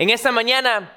[0.00, 0.96] En esta mañana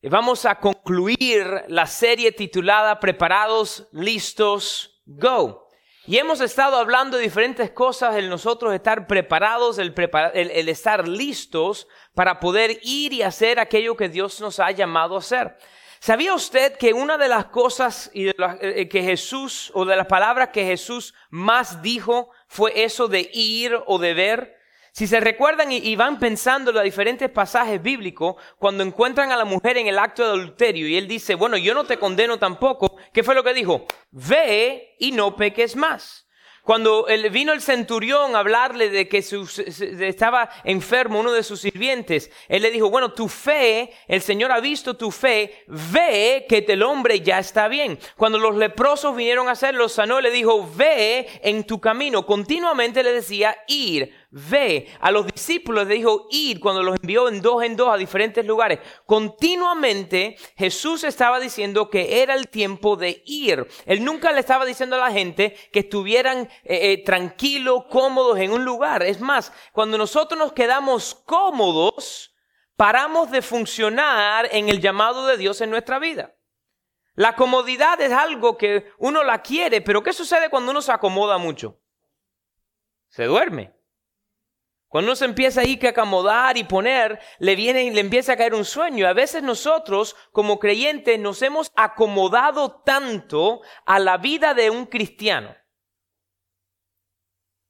[0.00, 5.66] vamos a concluir la serie titulada Preparados, listos, go.
[6.06, 9.92] Y hemos estado hablando de diferentes cosas, el nosotros estar preparados, el,
[10.34, 15.18] el, estar listos para poder ir y hacer aquello que Dios nos ha llamado a
[15.18, 15.56] hacer.
[15.98, 20.64] ¿Sabía usted que una de las cosas eh, que Jesús, o de las palabras que
[20.64, 24.57] Jesús más dijo, fue eso de ir o de ver?
[24.98, 29.44] Si se recuerdan y, van pensando en los diferentes pasajes bíblicos, cuando encuentran a la
[29.44, 32.96] mujer en el acto de adulterio y él dice, bueno, yo no te condeno tampoco,
[33.12, 33.86] ¿qué fue lo que dijo?
[34.10, 36.26] Ve y no peques más.
[36.68, 39.24] Cuando vino el centurión a hablarle de que
[40.00, 44.60] estaba enfermo uno de sus sirvientes, él le dijo, bueno, tu fe, el Señor ha
[44.60, 47.98] visto tu fe, ve que el hombre ya está bien.
[48.18, 52.26] Cuando los leprosos vinieron a hacerlo, sanó, le dijo, ve en tu camino.
[52.26, 54.88] Continuamente le decía, ir, ve.
[55.00, 58.44] A los discípulos les dijo ir cuando los envió en dos en dos a diferentes
[58.44, 58.80] lugares.
[59.06, 63.66] Continuamente Jesús estaba diciendo que era el tiempo de ir.
[63.86, 68.52] Él nunca le estaba diciendo a la gente que estuvieran eh, eh, tranquilos, cómodos en
[68.52, 69.02] un lugar.
[69.02, 72.34] Es más, cuando nosotros nos quedamos cómodos,
[72.76, 76.34] paramos de funcionar en el llamado de Dios en nuestra vida.
[77.14, 81.36] La comodidad es algo que uno la quiere, pero ¿qué sucede cuando uno se acomoda
[81.36, 81.80] mucho?
[83.08, 83.77] Se duerme.
[84.88, 88.36] Cuando uno se empieza ahí que acomodar y poner, le viene y le empieza a
[88.36, 89.06] caer un sueño.
[89.06, 95.54] A veces nosotros, como creyentes, nos hemos acomodado tanto a la vida de un cristiano.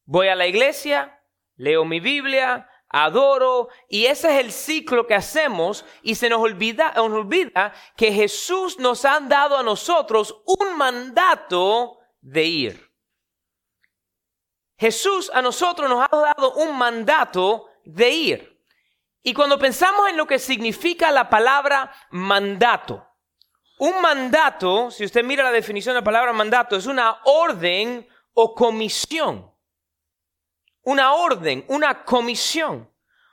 [0.05, 1.21] Voy a la iglesia,
[1.57, 6.93] leo mi Biblia, adoro, y ese es el ciclo que hacemos, y se nos olvida,
[6.95, 12.88] nos olvida que Jesús nos ha dado a nosotros un mandato de ir.
[14.79, 18.65] Jesús a nosotros nos ha dado un mandato de ir.
[19.23, 23.05] Y cuando pensamos en lo que significa la palabra mandato,
[23.79, 28.55] un mandato, si usted mira la definición de la palabra mandato, es una orden o
[28.55, 29.53] comisión.
[30.83, 32.91] Una orden, una comisión.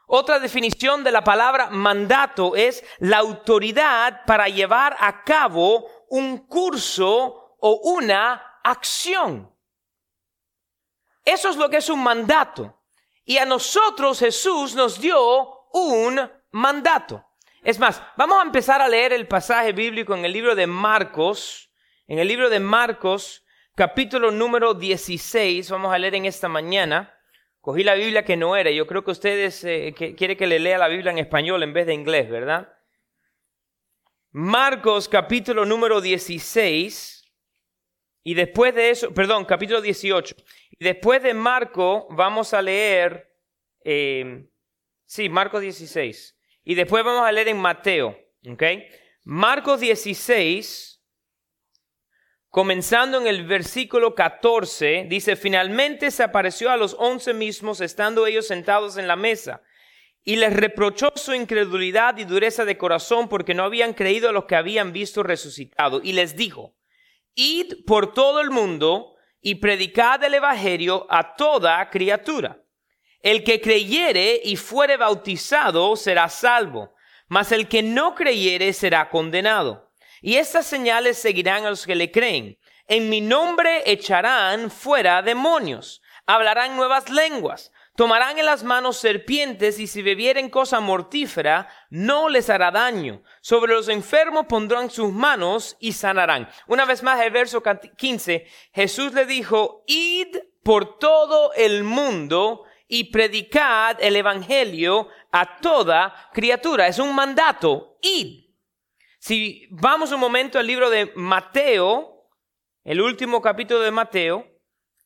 [0.08, 7.56] Otra definición de la palabra mandato es la autoridad para llevar a cabo un curso
[7.60, 9.55] o una acción.
[11.26, 12.80] Eso es lo que es un mandato.
[13.26, 16.22] Y a nosotros Jesús nos dio un
[16.52, 17.26] mandato.
[17.64, 21.72] Es más, vamos a empezar a leer el pasaje bíblico en el libro de Marcos,
[22.06, 23.44] en el libro de Marcos,
[23.74, 27.12] capítulo número 16, vamos a leer en esta mañana.
[27.60, 30.78] Cogí la Biblia que no era, yo creo que ustedes eh, quiere que le lea
[30.78, 32.72] la Biblia en español en vez de inglés, ¿verdad?
[34.30, 37.16] Marcos capítulo número 16,
[38.28, 40.36] y después de eso, perdón, capítulo 18.
[40.80, 43.34] Después de Marco vamos a leer,
[43.84, 44.48] eh,
[45.06, 46.38] sí, Marcos 16.
[46.64, 48.18] Y después vamos a leer en Mateo,
[48.50, 48.64] ¿ok?
[49.24, 51.02] Marcos 16,
[52.50, 58.48] comenzando en el versículo 14, dice, finalmente se apareció a los once mismos, estando ellos
[58.48, 59.62] sentados en la mesa,
[60.24, 64.46] y les reprochó su incredulidad y dureza de corazón porque no habían creído a los
[64.46, 66.76] que habían visto resucitado, y les dijo,
[67.36, 69.15] Id por todo el mundo
[69.48, 72.64] y predicad el Evangelio a toda criatura.
[73.22, 76.96] El que creyere y fuere bautizado será salvo,
[77.28, 79.92] mas el que no creyere será condenado.
[80.20, 82.58] Y estas señales seguirán a los que le creen.
[82.88, 89.88] En mi nombre echarán fuera demonios, hablarán nuevas lenguas, Tomarán en las manos serpientes y
[89.88, 93.24] si bebieren cosa mortífera, no les hará daño.
[93.40, 96.50] Sobre los enfermos pondrán sus manos y sanarán.
[96.68, 97.64] Una vez más, el verso
[97.96, 100.28] 15, Jesús le dijo, id
[100.62, 106.88] por todo el mundo y predicad el evangelio a toda criatura.
[106.88, 108.44] Es un mandato, id.
[109.20, 112.28] Si vamos un momento al libro de Mateo,
[112.84, 114.55] el último capítulo de Mateo,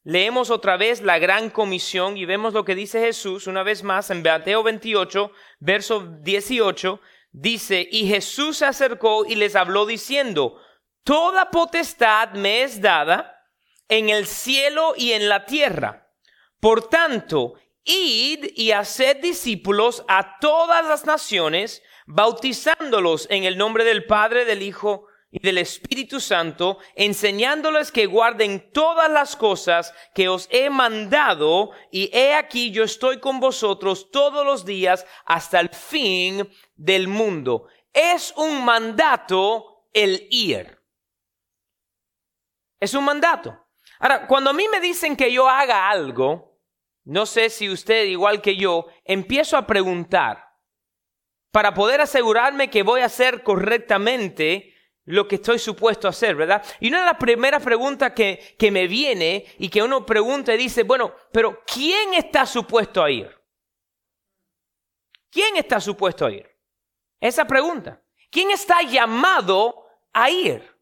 [0.04, 4.10] leemos otra vez la gran comisión y vemos lo que dice Jesús una vez más
[4.10, 7.00] en Mateo 28, verso 18,
[7.32, 10.60] dice, y Jesús se acercó y les habló diciendo,
[11.04, 13.46] Toda potestad me es dada
[13.88, 16.12] en el cielo y en la tierra.
[16.60, 24.06] Por tanto, id y haced discípulos a todas las naciones, bautizándolos en el nombre del
[24.06, 30.48] Padre, del Hijo y del Espíritu Santo, enseñándoles que guarden todas las cosas que os
[30.52, 36.50] he mandado, y he aquí yo estoy con vosotros todos los días hasta el fin
[36.76, 37.68] del mundo.
[37.94, 40.80] Es un mandato el ir.
[42.80, 43.68] Es un mandato.
[44.00, 46.60] Ahora, cuando a mí me dicen que yo haga algo,
[47.04, 50.46] no sé si usted igual que yo, empiezo a preguntar,
[51.52, 54.76] para poder asegurarme que voy a hacer correctamente
[55.10, 56.64] lo que estoy supuesto a hacer, ¿verdad?
[56.80, 60.58] Y una de las primeras preguntas que, que me viene y que uno pregunta y
[60.58, 63.36] dice, bueno, pero ¿quién está supuesto a ir?
[65.32, 66.48] ¿Quién está supuesto a ir?
[67.20, 68.04] Esa pregunta.
[68.30, 69.84] ¿Quién está llamado
[70.14, 70.78] a ir?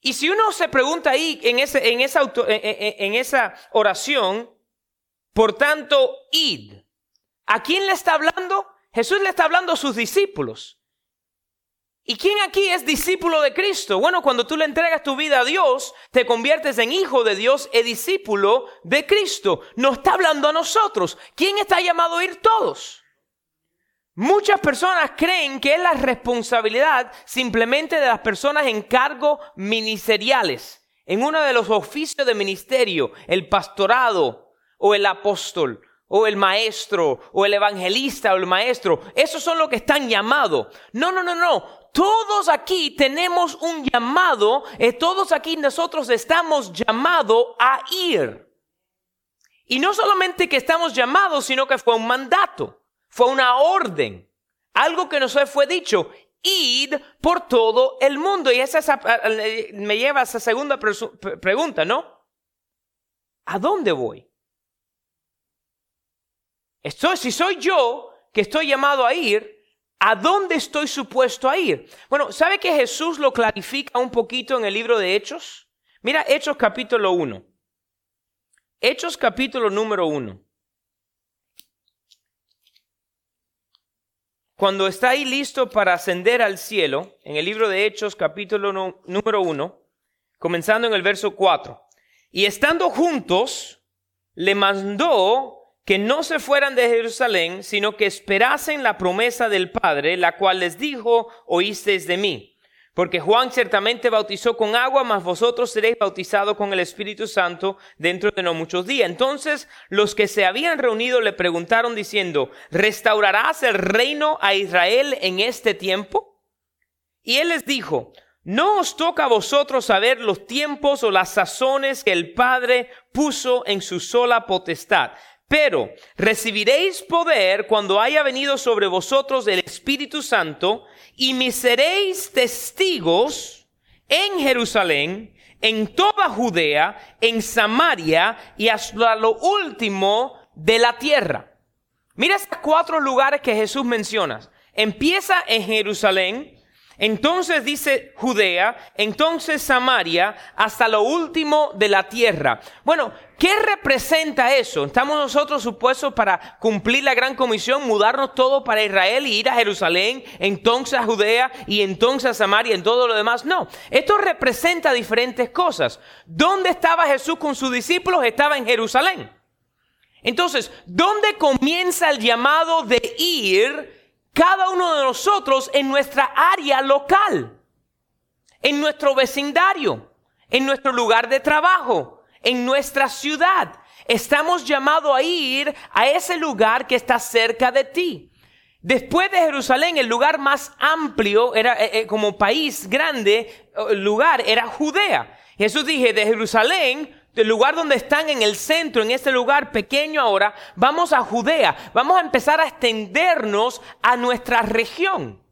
[0.00, 4.50] Y si uno se pregunta ahí en, ese, en, esa, en esa oración,
[5.34, 6.72] por tanto, id.
[7.44, 8.66] ¿A quién le está hablando?
[8.94, 10.80] Jesús le está hablando a sus discípulos.
[12.08, 13.98] ¿Y quién aquí es discípulo de Cristo?
[13.98, 17.68] Bueno, cuando tú le entregas tu vida a Dios, te conviertes en hijo de Dios
[17.72, 19.62] y discípulo de Cristo.
[19.74, 21.18] No está hablando a nosotros.
[21.34, 23.02] ¿Quién está llamado a ir todos?
[24.14, 31.24] Muchas personas creen que es la responsabilidad simplemente de las personas en cargo ministeriales, en
[31.24, 37.44] uno de los oficios de ministerio, el pastorado o el apóstol o el maestro o
[37.44, 39.00] el evangelista o el maestro.
[39.14, 40.68] Esos son los que están llamados.
[40.92, 41.85] No, no, no, no.
[41.96, 48.54] Todos aquí tenemos un llamado, eh, todos aquí nosotros estamos llamados a ir.
[49.64, 54.30] Y no solamente que estamos llamados, sino que fue un mandato, fue una orden,
[54.74, 56.10] algo que nos fue dicho,
[56.42, 58.52] id por todo el mundo.
[58.52, 59.00] Y esa,
[59.72, 62.26] me lleva a esa segunda pregunta, ¿no?
[63.46, 64.30] ¿A dónde voy?
[66.82, 69.55] Estoy, si soy yo que estoy llamado a ir,
[69.98, 71.88] ¿A dónde estoy supuesto a ir?
[72.08, 75.68] Bueno, ¿sabe que Jesús lo clarifica un poquito en el libro de Hechos?
[76.02, 77.44] Mira Hechos capítulo 1.
[78.80, 80.42] Hechos capítulo número 1.
[84.54, 88.72] Cuando está ahí listo para ascender al cielo, en el libro de Hechos capítulo
[89.06, 89.82] número 1,
[90.38, 91.82] comenzando en el verso 4.
[92.30, 93.82] Y estando juntos,
[94.34, 100.16] le mandó que no se fueran de Jerusalén, sino que esperasen la promesa del Padre,
[100.16, 102.56] la cual les dijo, oísteis de mí.
[102.92, 108.32] Porque Juan ciertamente bautizó con agua, mas vosotros seréis bautizados con el Espíritu Santo dentro
[108.32, 109.08] de no muchos días.
[109.08, 115.38] Entonces los que se habían reunido le preguntaron diciendo, ¿restaurarás el reino a Israel en
[115.38, 116.42] este tiempo?
[117.22, 118.12] Y él les dijo,
[118.42, 123.62] no os toca a vosotros saber los tiempos o las sazones que el Padre puso
[123.66, 125.12] en su sola potestad
[125.48, 130.84] pero recibiréis poder cuando haya venido sobre vosotros el Espíritu Santo
[131.14, 133.68] y me seréis testigos
[134.08, 141.52] en Jerusalén, en toda Judea, en Samaria y hasta lo último de la tierra.
[142.14, 144.40] Mira estos cuatro lugares que Jesús menciona.
[144.72, 146.55] Empieza en Jerusalén,
[146.98, 152.60] entonces dice Judea, entonces Samaria, hasta lo último de la tierra.
[152.84, 154.84] Bueno, ¿qué representa eso?
[154.86, 159.54] Estamos nosotros supuestos para cumplir la gran comisión, mudarnos todo para Israel y ir a
[159.54, 163.44] Jerusalén, entonces a Judea y entonces a Samaria y en todo lo demás.
[163.44, 166.00] No, esto representa diferentes cosas.
[166.24, 168.24] ¿Dónde estaba Jesús con sus discípulos?
[168.24, 169.30] Estaba en Jerusalén.
[170.22, 173.95] Entonces, ¿dónde comienza el llamado de ir?
[174.36, 177.58] Cada uno de nosotros en nuestra área local,
[178.60, 180.12] en nuestro vecindario,
[180.50, 183.72] en nuestro lugar de trabajo, en nuestra ciudad.
[184.06, 188.30] Estamos llamados a ir a ese lugar que está cerca de ti.
[188.82, 194.42] Después de Jerusalén, el lugar más amplio era eh, eh, como país grande, el lugar
[194.44, 195.34] era Judea.
[195.56, 200.20] Jesús dije, de Jerusalén el lugar donde están en el centro, en este lugar pequeño
[200.20, 205.42] ahora, vamos a Judea, vamos a empezar a extendernos a nuestra región.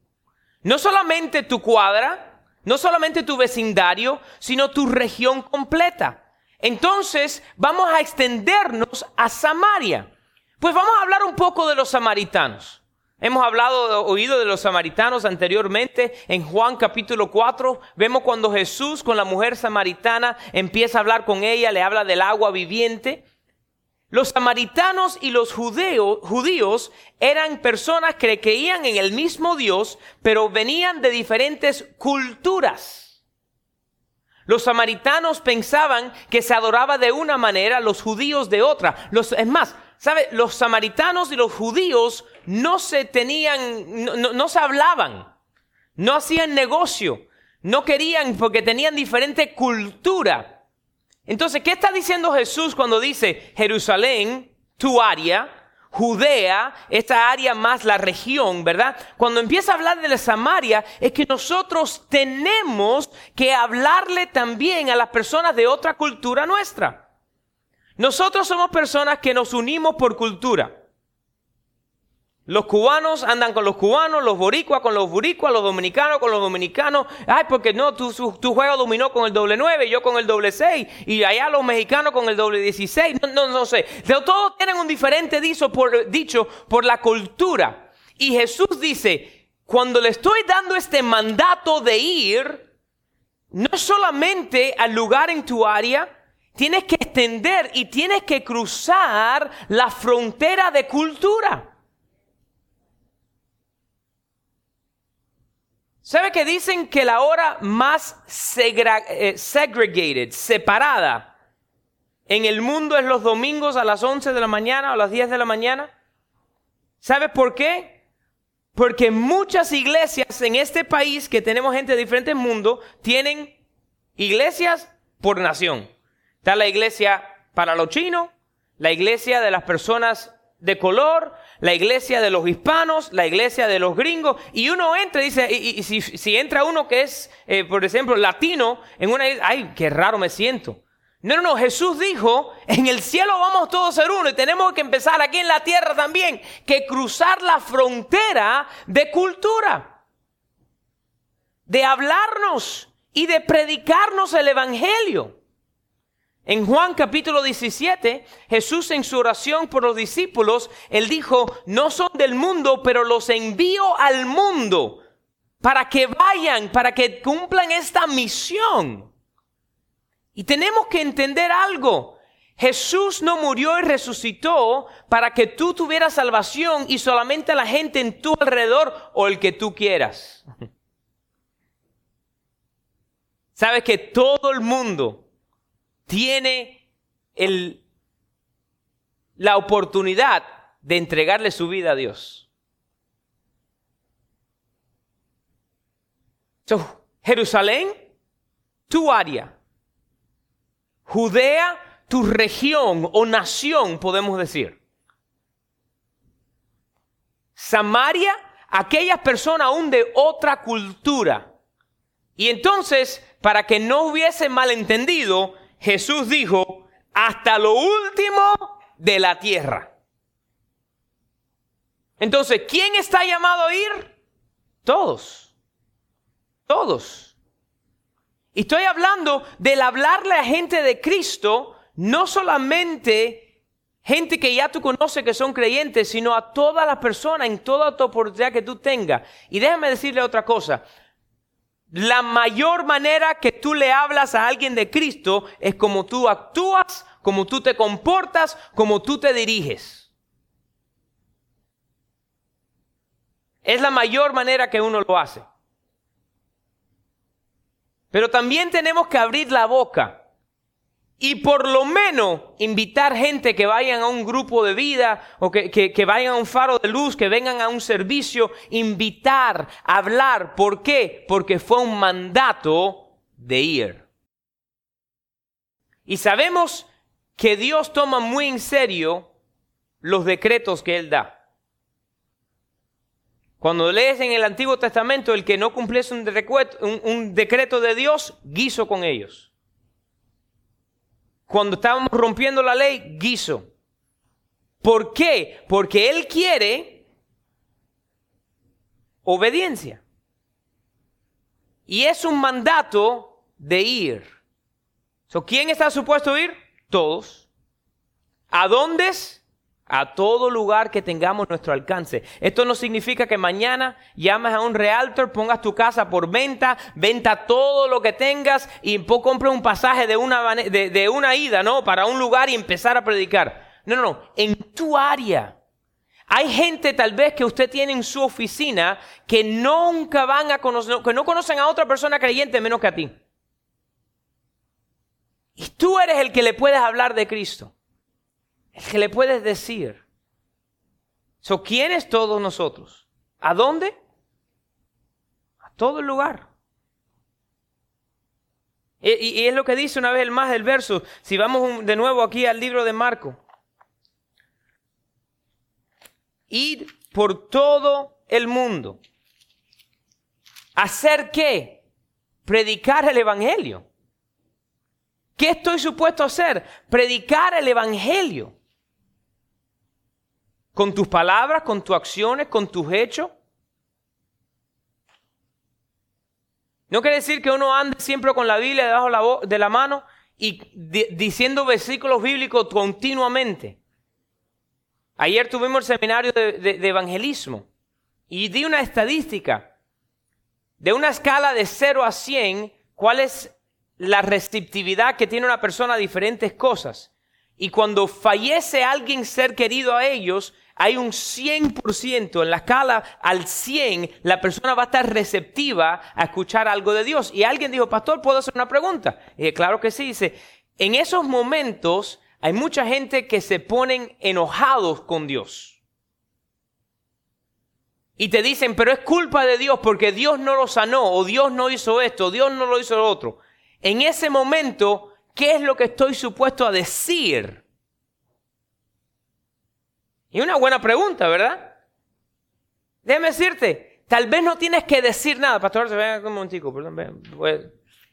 [0.62, 6.24] No solamente tu cuadra, no solamente tu vecindario, sino tu región completa.
[6.58, 10.10] Entonces vamos a extendernos a Samaria.
[10.58, 12.83] Pues vamos a hablar un poco de los samaritanos.
[13.24, 16.12] Hemos hablado, oído de los samaritanos anteriormente.
[16.28, 21.42] En Juan capítulo 4 vemos cuando Jesús con la mujer samaritana empieza a hablar con
[21.42, 23.24] ella, le habla del agua viviente.
[24.10, 31.00] Los samaritanos y los judíos eran personas que creían en el mismo Dios, pero venían
[31.00, 33.24] de diferentes culturas.
[34.44, 39.08] Los samaritanos pensaban que se adoraba de una manera, los judíos de otra.
[39.10, 40.28] Los, es más, ¿sabe?
[40.32, 45.34] Los samaritanos y los judíos no se tenían, no, se hablaban,
[45.94, 47.26] no hacían negocio,
[47.62, 50.66] no querían porque tenían diferente cultura.
[51.26, 57.98] Entonces, ¿qué está diciendo Jesús cuando dice Jerusalén, tu área, Judea, esta área más la
[57.98, 58.96] región, ¿verdad?
[59.16, 64.96] Cuando empieza a hablar de la Samaria, es que nosotros tenemos que hablarle también a
[64.96, 67.03] las personas de otra cultura nuestra.
[67.96, 70.80] Nosotros somos personas que nos unimos por cultura.
[72.46, 76.40] Los cubanos andan con los cubanos, los boricuas con los boricuas, los dominicanos con los
[76.40, 77.06] dominicanos.
[77.26, 80.52] Ay, porque no, tú, tú juegas dominó con el doble nueve, yo con el doble
[80.52, 83.16] seis, y allá los mexicanos con el doble dieciséis.
[83.22, 83.86] No, no, no sé.
[84.26, 87.92] Todos tienen un diferente dicho por, dicho por la cultura.
[88.18, 92.78] Y Jesús dice, cuando le estoy dando este mandato de ir,
[93.52, 96.23] no solamente al lugar en tu área,
[96.56, 101.70] tienes que extender y tienes que cruzar la frontera de cultura.
[106.00, 108.16] ¿Sabe que dicen que la hora más
[108.58, 111.38] eh, segregated, separada
[112.26, 115.10] en el mundo es los domingos a las 11 de la mañana o a las
[115.10, 115.90] 10 de la mañana?
[117.00, 118.04] ¿Sabe por qué?
[118.74, 123.56] Porque muchas iglesias en este país, que tenemos gente de diferentes mundos, tienen
[124.14, 124.90] iglesias
[125.22, 125.93] por nación.
[126.44, 127.24] Está la iglesia
[127.54, 128.28] para los chinos,
[128.76, 133.78] la iglesia de las personas de color, la iglesia de los hispanos, la iglesia de
[133.78, 138.14] los gringos, y uno entra dice, y, si, entra uno que es, eh, por ejemplo,
[138.14, 140.82] latino, en una ay, qué raro me siento.
[141.22, 144.74] No, no, no, Jesús dijo, en el cielo vamos todos a ser uno y tenemos
[144.74, 150.04] que empezar aquí en la tierra también, que cruzar la frontera de cultura,
[151.64, 155.40] de hablarnos y de predicarnos el Evangelio.
[156.46, 162.10] En Juan capítulo 17, Jesús en su oración por los discípulos, él dijo, no son
[162.14, 165.00] del mundo, pero los envío al mundo
[165.62, 169.10] para que vayan, para que cumplan esta misión.
[170.34, 172.18] Y tenemos que entender algo.
[172.56, 178.20] Jesús no murió y resucitó para que tú tuvieras salvación y solamente la gente en
[178.20, 180.44] tu alrededor o el que tú quieras.
[183.54, 185.23] Sabes que todo el mundo
[186.06, 186.90] tiene
[187.34, 187.84] el,
[189.36, 190.44] la oportunidad
[190.82, 192.44] de entregarle su vida a Dios.
[197.22, 197.88] Jerusalén,
[198.88, 199.58] tu área.
[201.04, 204.82] Judea, tu región o nación, podemos decir.
[207.54, 208.34] Samaria,
[208.68, 211.54] aquellas personas aún de otra cultura.
[212.36, 215.54] Y entonces, para que no hubiese malentendido,
[215.84, 219.94] Jesús dijo, hasta lo último de la tierra.
[222.18, 224.24] Entonces, ¿quién está llamado a ir?
[224.82, 225.54] Todos.
[226.66, 227.36] Todos.
[228.54, 233.62] Y estoy hablando del hablarle a gente de Cristo, no solamente
[234.00, 237.94] gente que ya tú conoces que son creyentes, sino a todas las personas en toda
[237.94, 239.20] tu oportunidad que tú tengas.
[239.50, 240.82] Y déjame decirle otra cosa
[241.94, 247.06] la mayor manera que tú le hablas a alguien de Cristo es como tú actúas,
[247.22, 250.12] como tú te comportas, como tú te diriges.
[253.62, 255.44] Es la mayor manera que uno lo hace.
[258.10, 260.23] Pero también tenemos que abrir la boca
[261.18, 265.70] y por lo menos invitar gente que vayan a un grupo de vida o que,
[265.70, 270.54] que, vayan a un faro de luz, que vengan a un servicio, invitar, hablar.
[270.54, 271.24] ¿Por qué?
[271.28, 274.04] Porque fue un mandato de ir.
[276.04, 276.86] Y sabemos
[277.36, 279.30] que Dios toma muy en serio
[280.00, 281.48] los decretos que Él da.
[283.58, 288.36] Cuando lees en el Antiguo Testamento, el que no cumpliese un, un decreto de Dios,
[288.44, 289.53] guiso con ellos.
[291.46, 293.68] Cuando estábamos rompiendo la ley, guiso.
[294.82, 295.64] ¿Por qué?
[295.68, 297.06] Porque Él quiere
[299.22, 300.02] obediencia.
[301.86, 304.34] Y es un mandato de ir.
[305.46, 306.54] ¿Quién está supuesto ir?
[306.88, 307.48] Todos.
[308.48, 309.10] ¿A dónde?
[309.86, 312.22] A todo lugar que tengamos nuestro alcance.
[312.40, 317.46] Esto no significa que mañana llames a un realtor, pongas tu casa por venta, venta
[317.46, 321.84] todo lo que tengas y compres un pasaje de una, de, una ida, ¿no?
[321.84, 323.82] Para un lugar y empezar a predicar.
[323.84, 324.22] No, no, no.
[324.36, 325.60] En tu área.
[326.26, 330.96] Hay gente tal vez que usted tiene en su oficina que nunca van a conocer,
[331.04, 333.14] que no conocen a otra persona creyente menos que a ti.
[335.54, 337.73] Y tú eres el que le puedes hablar de Cristo
[338.74, 340.04] el que le puedes decir.
[341.40, 343.08] So, ¿Quiénes todos nosotros?
[343.40, 343.96] ¿A dónde?
[345.60, 346.48] A todo el lugar.
[349.00, 351.02] Y, es lo que dice una vez el más del verso.
[351.20, 353.38] Si vamos de nuevo aquí al libro de Marco.
[356.48, 359.00] Ir por todo el mundo.
[360.74, 361.84] ¿Hacer qué?
[362.46, 363.86] Predicar el Evangelio.
[365.36, 366.64] ¿Qué estoy supuesto a hacer?
[366.88, 368.58] Predicar el Evangelio.
[370.74, 373.30] Con tus palabras, con tus acciones, con tus hechos.
[376.88, 380.04] No quiere decir que uno ande siempre con la Biblia debajo de la mano
[380.36, 380.60] y
[381.14, 383.78] diciendo versículos bíblicos continuamente.
[385.16, 387.66] Ayer tuvimos el seminario de, evangelismo
[388.28, 389.78] y di una estadística
[390.78, 393.56] de una escala de 0 a 100, cuál es
[393.96, 397.12] la receptividad que tiene una persona a diferentes cosas.
[397.56, 403.46] Y cuando fallece alguien ser querido a ellos, hay un 100% en la escala al
[403.46, 407.30] 100, la persona va a estar receptiva a escuchar algo de Dios.
[407.32, 409.20] Y alguien dijo, pastor, ¿puedo hacer una pregunta?
[409.36, 410.34] Y claro que sí, dice,
[410.78, 415.82] en esos momentos hay mucha gente que se ponen enojados con Dios.
[418.16, 421.52] Y te dicen, pero es culpa de Dios porque Dios no lo sanó, o Dios
[421.52, 423.38] no hizo esto, o Dios no lo hizo lo otro.
[423.80, 427.63] En ese momento, ¿qué es lo que estoy supuesto a decir?
[430.34, 431.76] Y una buena pregunta, ¿verdad?
[433.02, 435.60] Déjame decirte, tal vez no tienes que decir nada.
[435.60, 437.22] Pastor, se venga un momentico, perdón.
[437.36, 437.68] Pues,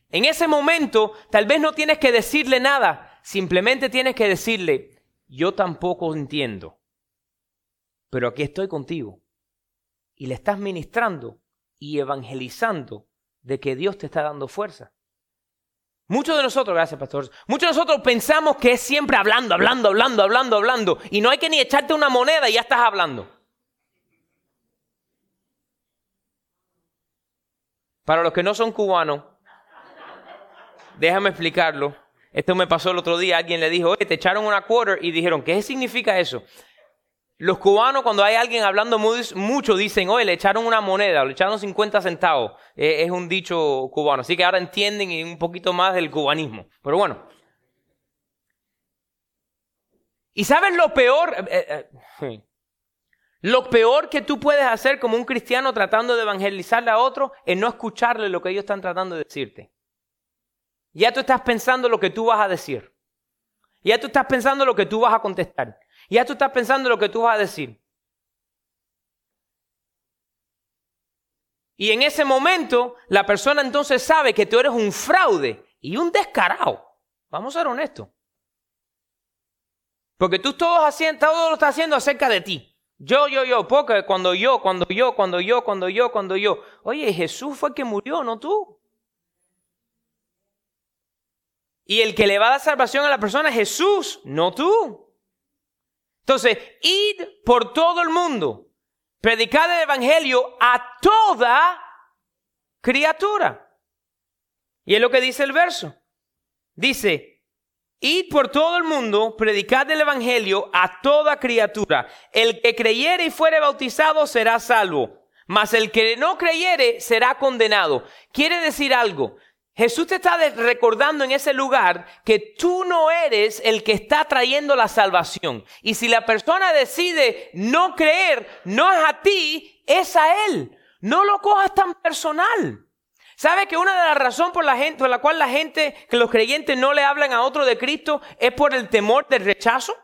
[0.08, 3.20] en ese momento, tal vez no tienes que decirle nada.
[3.24, 6.80] Simplemente tienes que decirle, yo tampoco entiendo.
[8.12, 9.24] Pero aquí estoy contigo.
[10.14, 11.42] Y le estás ministrando
[11.80, 13.08] y evangelizando
[13.42, 14.94] de que Dios te está dando fuerza.
[16.12, 20.24] Muchos de nosotros, gracias pastor, muchos de nosotros pensamos que es siempre hablando, hablando, hablando,
[20.24, 20.98] hablando, hablando.
[21.10, 23.30] Y no hay que ni echarte una moneda y ya estás hablando.
[28.04, 29.24] Para los que no son cubanos,
[30.98, 31.96] déjame explicarlo.
[32.34, 33.38] Esto me pasó el otro día.
[33.38, 36.44] Alguien le dijo, oye, te echaron una quarter y dijeron, ¿qué significa eso?
[37.42, 41.58] Los cubanos, cuando hay alguien hablando mucho, dicen, oye, le echaron una moneda, le echaron
[41.58, 42.52] 50 centavos.
[42.76, 44.22] es un dicho cubano.
[44.22, 46.68] Así que ahora entienden un poquito más del cubanismo.
[46.84, 47.28] Pero bueno.
[50.36, 51.34] ¿Y sabes lo peor?
[51.50, 51.90] Eh, eh,
[52.22, 52.44] eh,
[53.42, 57.58] lo peor que tú puedes hacer como un cristiano tratando de evangelizarle a otro es
[57.58, 59.74] no escucharle lo que ellos están tratando de decirte.
[60.94, 62.94] Ya tú estás pensando lo que tú vas a decir.
[63.82, 65.76] Ya tú estás pensando lo que tú vas a contestar.
[66.12, 67.82] Ya tú estás pensando lo que tú vas a decir.
[71.78, 76.12] Y en ese momento, la persona entonces sabe que tú eres un fraude y un
[76.12, 76.86] descarado.
[77.30, 78.10] Vamos a ser honestos.
[80.18, 82.78] Porque tú todo, todo lo estás haciendo acerca de ti.
[82.98, 86.62] Yo, yo, yo, porque cuando yo, cuando yo, cuando yo, cuando yo, cuando yo.
[86.84, 88.80] Oye, Jesús fue el que murió, no tú.
[91.86, 95.11] Y el que le va a dar salvación a la persona es Jesús, no tú.
[96.32, 98.70] Entonces, id por todo el mundo,
[99.20, 101.84] predicad el Evangelio a toda
[102.80, 103.78] criatura.
[104.86, 105.94] Y es lo que dice el verso.
[106.74, 107.44] Dice,
[108.00, 112.08] id por todo el mundo, predicad el Evangelio a toda criatura.
[112.32, 118.06] El que creyere y fuere bautizado será salvo, mas el que no creyere será condenado.
[118.32, 119.36] Quiere decir algo.
[119.74, 124.76] Jesús te está recordando en ese lugar que tú no eres el que está trayendo
[124.76, 125.64] la salvación.
[125.82, 130.78] Y si la persona decide no creer, no es a ti, es a Él.
[131.00, 132.86] No lo cojas tan personal.
[133.36, 136.18] ¿Sabe que una de las razones por la, gente, por la cual la gente, que
[136.18, 139.98] los creyentes no le hablan a otro de Cristo, es por el temor del rechazo?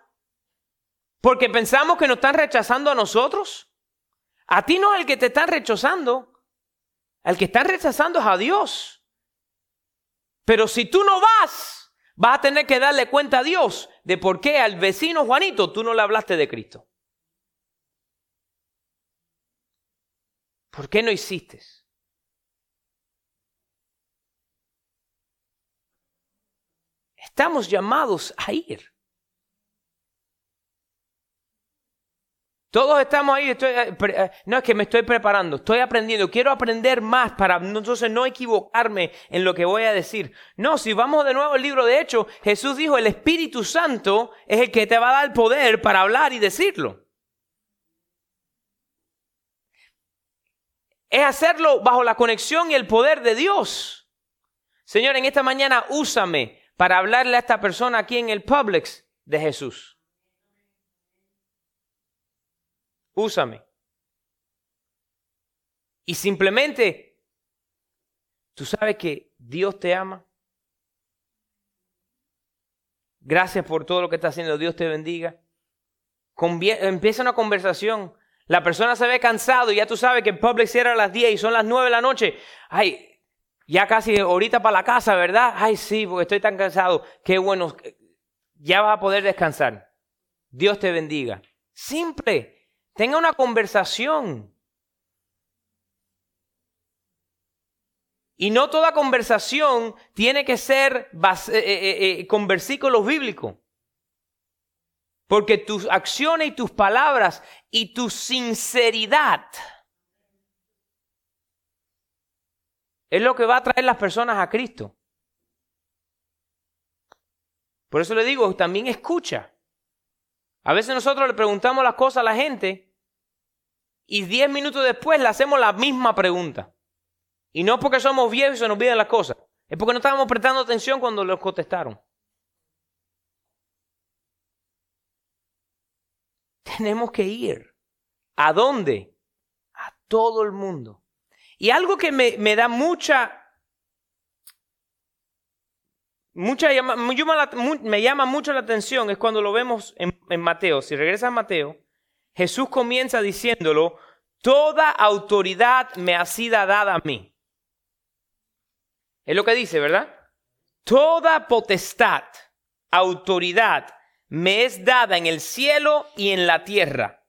[1.22, 3.70] Porque pensamos que nos están rechazando a nosotros.
[4.48, 6.34] A ti no es el que te están rechazando.
[7.24, 8.97] El que están rechazando es a Dios.
[10.48, 14.40] Pero si tú no vas, vas a tener que darle cuenta a Dios de por
[14.40, 16.88] qué al vecino Juanito tú no le hablaste de Cristo.
[20.72, 21.60] ¿Por qué no hiciste?
[27.18, 28.97] Estamos llamados a ir.
[32.78, 37.02] Todos estamos ahí, eh, eh, no es que me estoy preparando, estoy aprendiendo, quiero aprender
[37.02, 40.32] más para entonces no equivocarme en lo que voy a decir.
[40.58, 44.62] No, si vamos de nuevo al libro de Hechos, Jesús dijo, el Espíritu Santo es
[44.62, 47.04] el que te va a dar poder para hablar y decirlo.
[51.10, 54.08] Es hacerlo bajo la conexión y el poder de Dios.
[54.86, 59.40] Señor, en esta mañana úsame para hablarle a esta persona aquí en el Publix de
[59.40, 59.97] Jesús.
[63.18, 63.64] Úsame.
[66.06, 67.20] Y simplemente,
[68.54, 70.26] tú sabes que Dios te ama.
[73.20, 74.58] Gracias por todo lo que está haciendo.
[74.58, 75.42] Dios te bendiga.
[76.40, 78.14] empieza una conversación.
[78.46, 81.12] La persona se ve cansado y ya tú sabes que el public cierra a las
[81.12, 82.38] 10 y son las 9 de la noche.
[82.70, 83.22] Ay,
[83.66, 85.54] ya casi ahorita para la casa, ¿verdad?
[85.56, 87.04] Ay, sí, porque estoy tan cansado.
[87.26, 87.76] Qué bueno.
[88.54, 89.94] Ya vas a poder descansar.
[90.50, 91.42] Dios te bendiga.
[91.74, 92.57] Simple.
[92.98, 94.52] Tenga una conversación.
[98.36, 103.56] Y no toda conversación tiene que ser eh, eh, eh, con versículos bíblicos.
[105.28, 109.46] Porque tus acciones y tus palabras y tu sinceridad
[113.10, 114.96] es lo que va a traer las personas a Cristo.
[117.90, 119.54] Por eso le digo, también escucha.
[120.64, 122.87] A veces nosotros le preguntamos las cosas a la gente
[124.08, 126.74] y diez minutos después le hacemos la misma pregunta.
[127.52, 130.28] Y no porque somos viejos y se nos olvidan las cosas, es porque no estábamos
[130.28, 132.00] prestando atención cuando los contestaron.
[136.64, 137.76] Tenemos que ir.
[138.38, 139.16] ¿A dónde?
[139.74, 141.04] A todo el mundo.
[141.58, 143.44] Y algo que me, me da mucha
[146.40, 150.84] Mucha me llama mucho la atención es cuando lo vemos en, en Mateo.
[150.84, 151.78] Si regresa a Mateo,
[152.38, 153.98] Jesús comienza diciéndolo,
[154.44, 157.36] toda autoridad me ha sido dada a mí.
[159.26, 160.16] Es lo que dice, ¿verdad?
[160.84, 162.26] Toda potestad,
[162.92, 163.88] autoridad
[164.28, 167.26] me es dada en el cielo y en la tierra.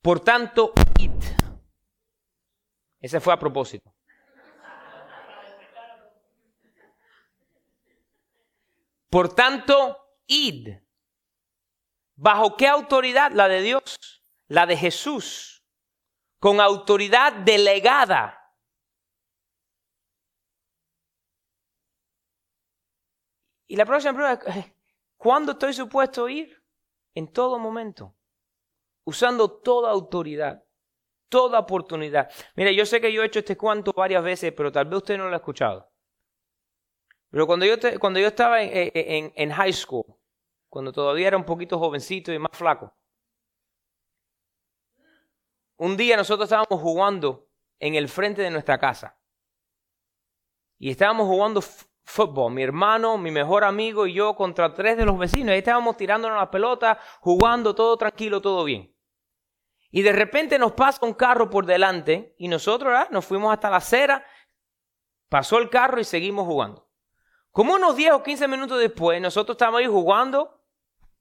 [0.00, 1.12] Por tanto, id.
[2.98, 3.94] Ese fue a propósito.
[9.08, 10.81] Por tanto, id.
[12.22, 13.32] ¿Bajo qué autoridad?
[13.32, 15.66] La de Dios, la de Jesús,
[16.38, 18.38] con autoridad delegada.
[23.66, 24.72] Y la próxima pregunta es,
[25.16, 26.62] ¿cuándo estoy supuesto a ir?
[27.12, 28.16] En todo momento,
[29.04, 30.64] usando toda autoridad,
[31.28, 32.30] toda oportunidad.
[32.54, 35.18] Mire, yo sé que yo he hecho este cuento varias veces, pero tal vez usted
[35.18, 35.92] no lo ha escuchado.
[37.30, 40.21] Pero cuando yo, cuando yo estaba en, en, high school,
[40.72, 42.96] cuando todavía era un poquito jovencito y más flaco,
[45.76, 47.46] un día nosotros estábamos jugando
[47.78, 49.20] en el frente de nuestra casa.
[50.78, 51.60] Y estábamos jugando
[52.04, 55.52] fútbol, mi hermano, mi mejor amigo y yo contra tres de los vecinos.
[55.52, 58.96] Ahí estábamos tirándonos la pelota, jugando todo tranquilo, todo bien.
[59.90, 63.76] Y de repente nos pasa un carro por delante y nosotros nos fuimos hasta la
[63.76, 64.24] acera,
[65.28, 66.88] pasó el carro y seguimos jugando.
[67.50, 70.61] Como unos 10 o 15 minutos después, nosotros estamos ahí jugando,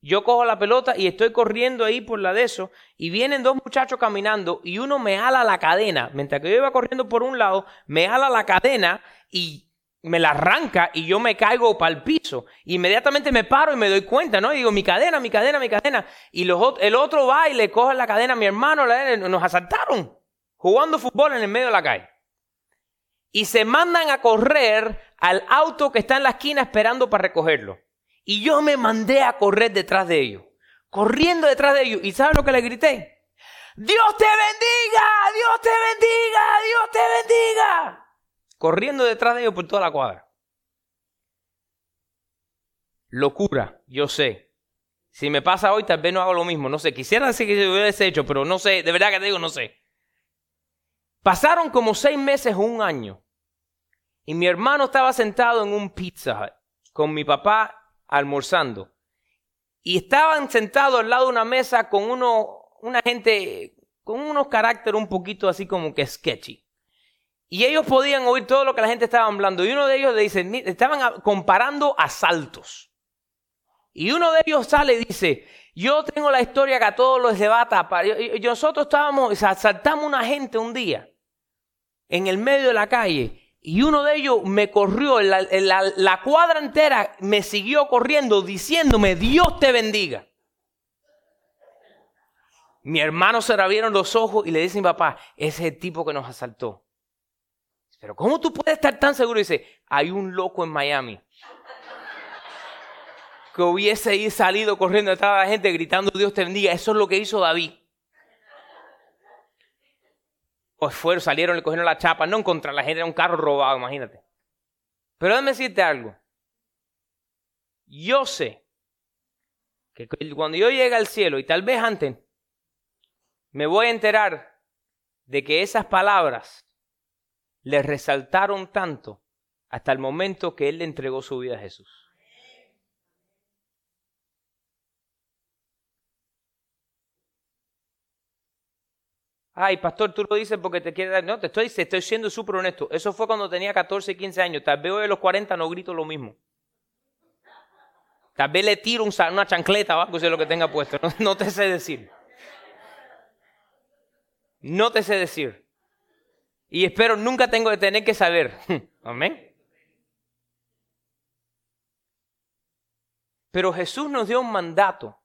[0.02, 3.56] yo cojo la pelota y estoy corriendo ahí por la de eso, y vienen dos
[3.56, 7.38] muchachos caminando y uno me ala la cadena, mientras que yo iba corriendo por un
[7.38, 9.68] lado, me ala la cadena y
[10.04, 12.46] me la arranca y yo me caigo para el piso.
[12.66, 14.52] Inmediatamente me paro y me doy cuenta, ¿no?
[14.54, 16.06] Y digo, mi cadena, mi cadena, mi cadena.
[16.32, 18.86] Y los, el otro va y le coge la cadena a mi hermano,
[19.30, 20.18] nos asaltaron,
[20.56, 22.10] jugando fútbol en el medio de la calle.
[23.32, 27.78] Y se mandan a correr al auto que está en la esquina esperando para recogerlo.
[28.32, 30.44] Y yo me mandé a correr detrás de ellos.
[30.90, 32.00] Corriendo detrás de ellos.
[32.02, 33.28] ¿Y sabes lo que le grité?
[33.76, 38.08] Dios te bendiga, Dios te bendiga, Dios te bendiga.
[38.58, 40.32] Corriendo detrás de ellos por toda la cuadra.
[43.10, 44.56] Locura, yo sé.
[45.10, 46.70] Si me pasa hoy, tal vez no hago lo mismo.
[46.70, 49.26] No sé, quisiera decir que lo hubiese hecho, pero no sé, de verdad que te
[49.26, 49.76] digo, no sé.
[51.22, 53.26] Pasaron como seis meses o un año.
[54.24, 56.58] Y mi hermano estaba sentado en un pizza
[56.94, 57.80] con mi papá
[58.12, 58.94] almorzando.
[59.82, 65.00] Y estaban sentados al lado de una mesa con uno, una gente con unos caracteres
[65.00, 66.64] un poquito así como que sketchy.
[67.48, 69.66] Y ellos podían oír todo lo que la gente estaba hablando.
[69.66, 72.94] Y uno de ellos le dice, estaban comparando asaltos.
[73.94, 77.38] Y uno de ellos sale y dice, yo tengo la historia que a todos los
[77.38, 77.90] debata.
[78.42, 81.10] Nosotros estábamos, asaltamos una gente un día
[82.08, 86.60] en el medio de la calle y uno de ellos me corrió, la, la, cuadra
[86.60, 90.28] entera me siguió corriendo diciéndome, Dios te bendiga.
[92.84, 95.80] Mi hermano se le los ojos y le dice a mi papá, ese es el
[95.80, 96.84] tipo que nos asaltó.
[98.00, 99.38] Pero ¿cómo tú puedes estar tan seguro?
[99.38, 101.22] dice, hay un loco en Miami
[103.54, 106.72] que hubiese salido corriendo de la gente gritando Dios te bendiga.
[106.72, 107.74] Eso es lo que hizo David.
[110.71, 113.78] Pues fueron, salieron, le cogieron la chapa, no contra la gente, era un carro robado,
[113.78, 114.24] imagínate.
[115.18, 116.18] Pero déjame decirte algo.
[117.86, 118.66] Yo sé
[119.94, 122.18] que cuando yo llegue al cielo, y tal vez antes,
[123.52, 124.60] me voy a enterar
[125.26, 126.66] de que esas palabras
[127.62, 129.24] le resaltaron tanto
[129.70, 132.01] hasta el momento que Él le entregó su vida a Jesús.
[139.54, 141.24] Ay, pastor, tú lo dices porque te quieres dar.
[141.24, 142.88] No, te estoy, estoy siendo súper honesto.
[142.90, 144.64] Eso fue cuando tenía 14, 15 años.
[144.64, 146.36] Tal vez hoy a los 40 no grito lo mismo.
[148.36, 151.00] Tal vez le tiro una chancleta o algo, si lo que tenga puesto.
[151.20, 152.10] no te sé decir.
[154.62, 155.66] No te sé decir.
[156.70, 158.58] Y espero nunca tengo que tener que saber.
[159.04, 159.54] Amén.
[163.52, 165.21] Pero Jesús nos dio un mandato.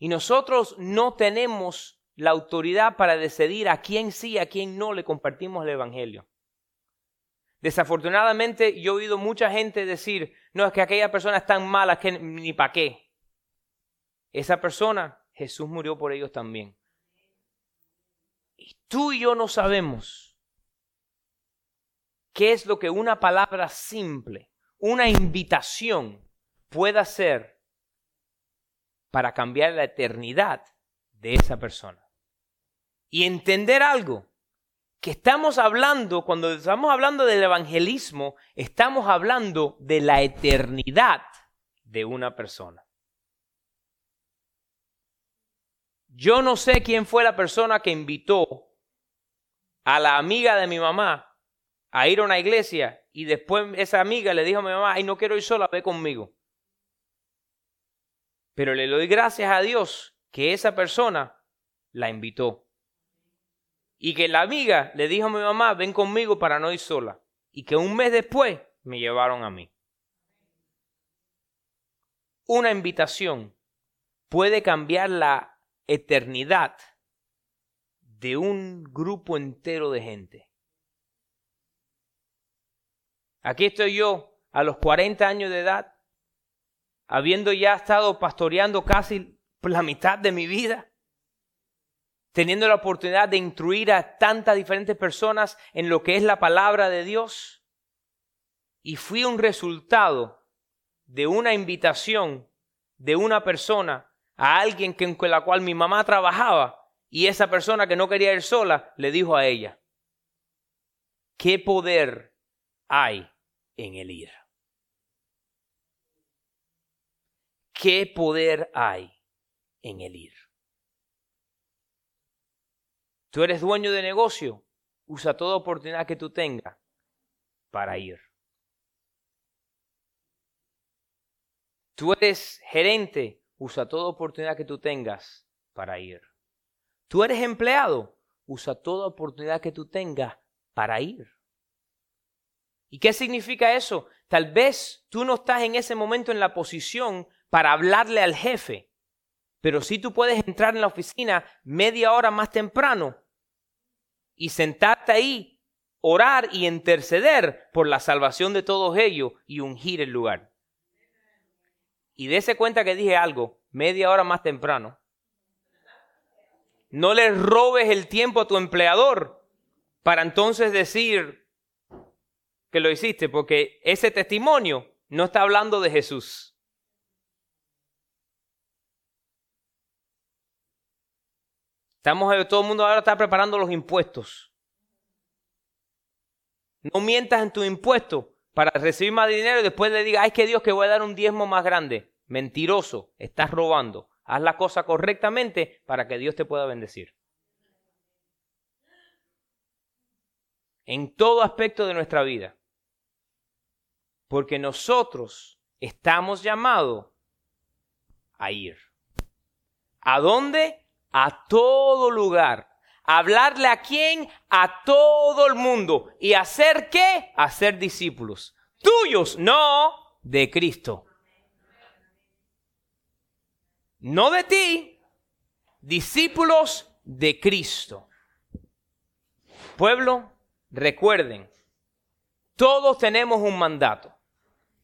[0.00, 4.94] Y nosotros no tenemos la autoridad para decidir a quién sí y a quién no
[4.94, 6.26] le compartimos el Evangelio.
[7.60, 11.98] Desafortunadamente yo he oído mucha gente decir, no, es que aquella persona es tan mala
[11.98, 13.12] que ni para qué.
[14.32, 16.74] Esa persona, Jesús murió por ellos también.
[18.56, 20.38] Y tú y yo no sabemos
[22.32, 26.26] qué es lo que una palabra simple, una invitación
[26.70, 27.59] puede hacer
[29.10, 30.64] para cambiar la eternidad
[31.12, 32.04] de esa persona.
[33.08, 34.30] Y entender algo,
[35.00, 41.22] que estamos hablando, cuando estamos hablando del evangelismo, estamos hablando de la eternidad
[41.84, 42.84] de una persona.
[46.08, 48.68] Yo no sé quién fue la persona que invitó
[49.84, 51.34] a la amiga de mi mamá
[51.90, 55.02] a ir a una iglesia y después esa amiga le dijo a mi mamá, ay,
[55.02, 56.34] no quiero ir sola, ve conmigo.
[58.60, 61.42] Pero le doy gracias a Dios que esa persona
[61.92, 62.68] la invitó.
[63.96, 67.22] Y que la amiga le dijo a mi mamá, ven conmigo para no ir sola.
[67.52, 69.72] Y que un mes después me llevaron a mí.
[72.48, 73.56] Una invitación
[74.28, 76.76] puede cambiar la eternidad
[78.02, 80.50] de un grupo entero de gente.
[83.40, 85.94] Aquí estoy yo a los 40 años de edad,
[87.10, 90.90] habiendo ya estado pastoreando casi la mitad de mi vida
[92.32, 96.88] teniendo la oportunidad de instruir a tantas diferentes personas en lo que es la palabra
[96.88, 97.66] de Dios.
[98.82, 100.46] Y fui un resultado
[101.06, 102.48] de una invitación
[102.96, 107.96] de una persona a alguien con la cual mi mamá trabajaba y esa persona que
[107.96, 109.80] no quería ir sola le dijo a ella,
[111.36, 112.36] ¿qué poder
[112.88, 113.28] hay
[113.76, 114.30] en el ir?
[117.80, 119.10] ¿Qué poder hay
[119.80, 120.34] en el ir?
[123.30, 124.66] Tú eres dueño de negocio,
[125.06, 126.76] usa toda oportunidad que tú tengas
[127.70, 128.20] para ir.
[131.94, 136.20] Tú eres gerente, usa toda oportunidad que tú tengas para ir.
[137.08, 138.14] Tú eres empleado,
[138.44, 140.36] usa toda oportunidad que tú tengas
[140.74, 141.32] para ir.
[142.90, 144.06] ¿Y qué significa eso?
[144.28, 148.90] Tal vez tú no estás en ese momento en la posición para hablarle al jefe,
[149.60, 153.16] pero si tú puedes entrar en la oficina media hora más temprano
[154.34, 155.60] y sentarte ahí,
[156.00, 160.52] orar y interceder por la salvación de todos ellos y ungir el lugar.
[162.14, 164.98] Y dése cuenta que dije algo media hora más temprano.
[166.88, 169.44] No le robes el tiempo a tu empleador
[170.02, 171.46] para entonces decir
[172.70, 176.49] que lo hiciste, porque ese testimonio no está hablando de Jesús.
[182.00, 184.54] Estamos, eh, todo el mundo ahora está preparando los impuestos.
[186.80, 190.46] No mientas en tu impuesto para recibir más dinero y después le digas, ay, que
[190.46, 192.14] Dios que voy a dar un diezmo más grande.
[192.24, 194.08] Mentiroso, estás robando.
[194.24, 197.14] Haz la cosa correctamente para que Dios te pueda bendecir.
[200.86, 202.56] En todo aspecto de nuestra vida.
[204.26, 207.08] Porque nosotros estamos llamados
[208.38, 208.78] a ir.
[210.00, 210.79] ¿A dónde?
[211.12, 212.68] A todo lugar.
[213.04, 214.28] Hablarle a quién?
[214.48, 216.10] A todo el mundo.
[216.20, 217.32] ¿Y hacer qué?
[217.36, 218.54] Hacer discípulos.
[218.78, 219.92] Tuyos, no
[220.22, 221.06] de Cristo.
[223.98, 224.98] No de ti,
[225.80, 228.08] discípulos de Cristo.
[229.76, 230.32] Pueblo,
[230.70, 231.50] recuerden,
[232.56, 234.14] todos tenemos un mandato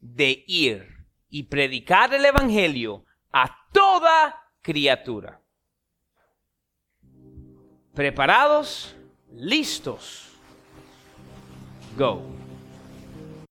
[0.01, 5.41] de ir y predicar el Evangelio a toda criatura
[7.97, 8.95] preparados,
[9.33, 10.29] listos.
[11.97, 12.23] Go.